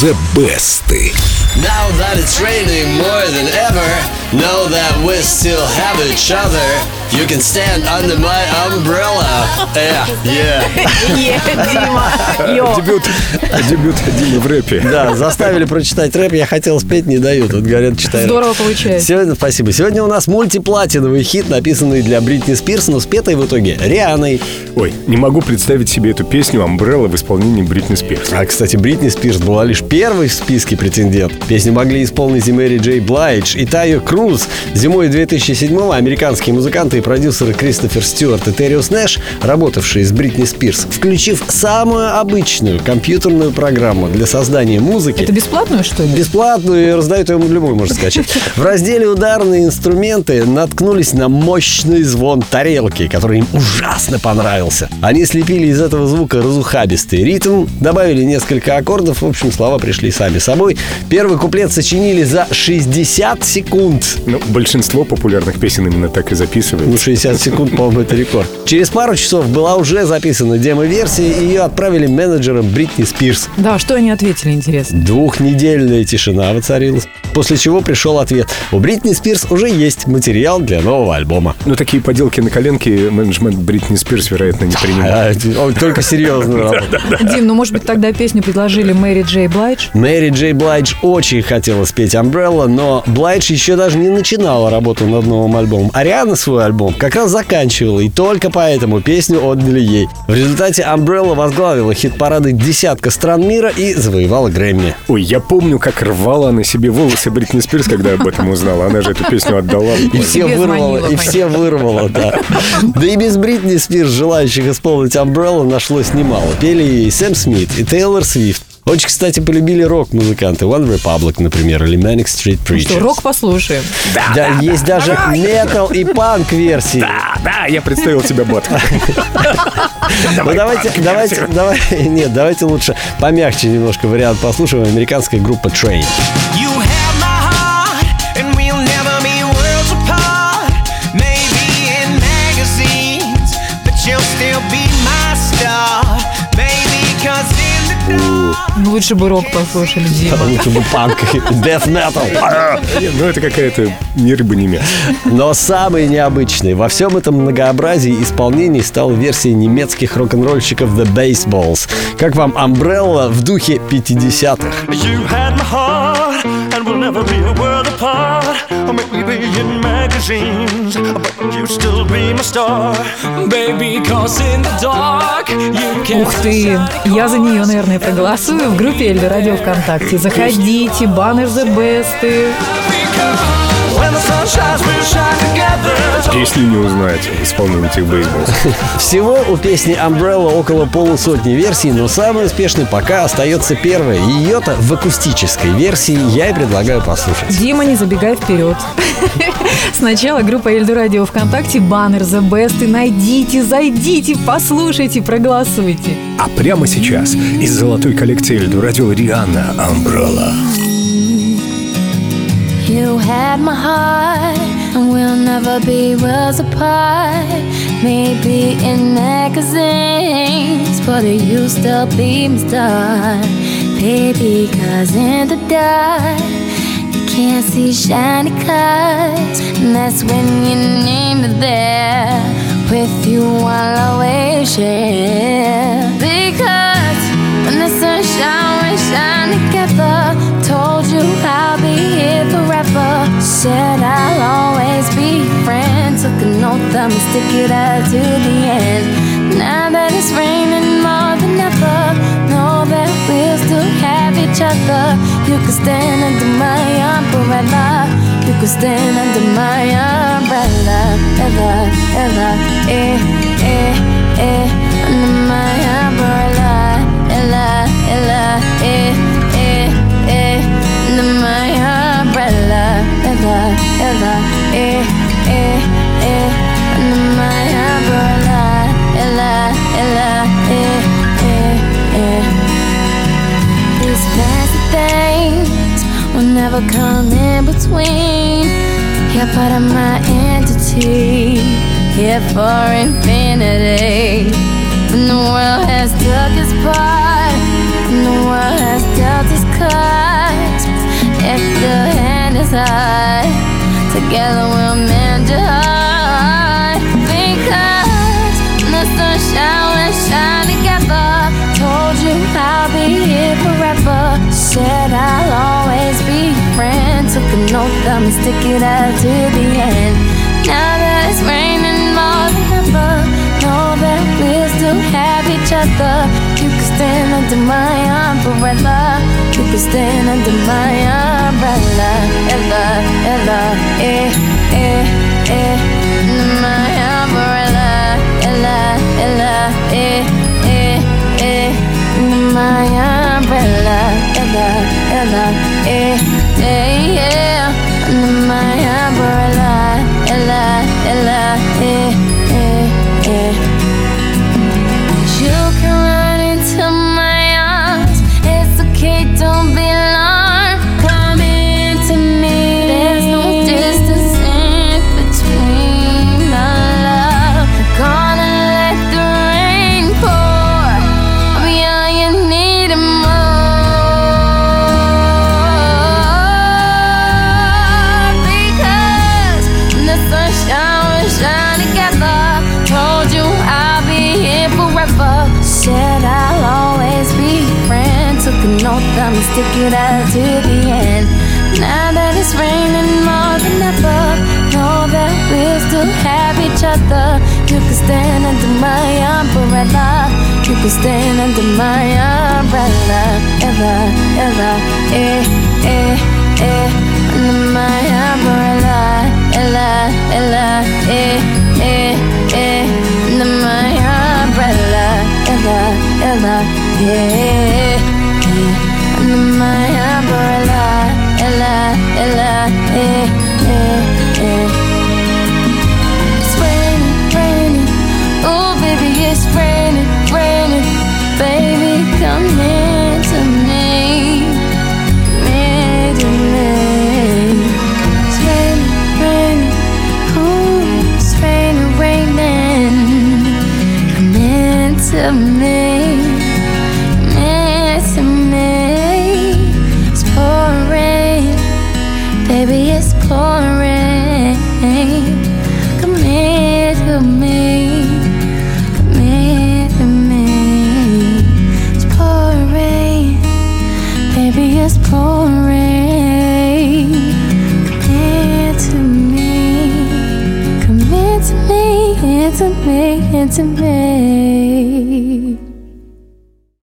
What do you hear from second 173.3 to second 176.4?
Baby, cause in the dark, Ух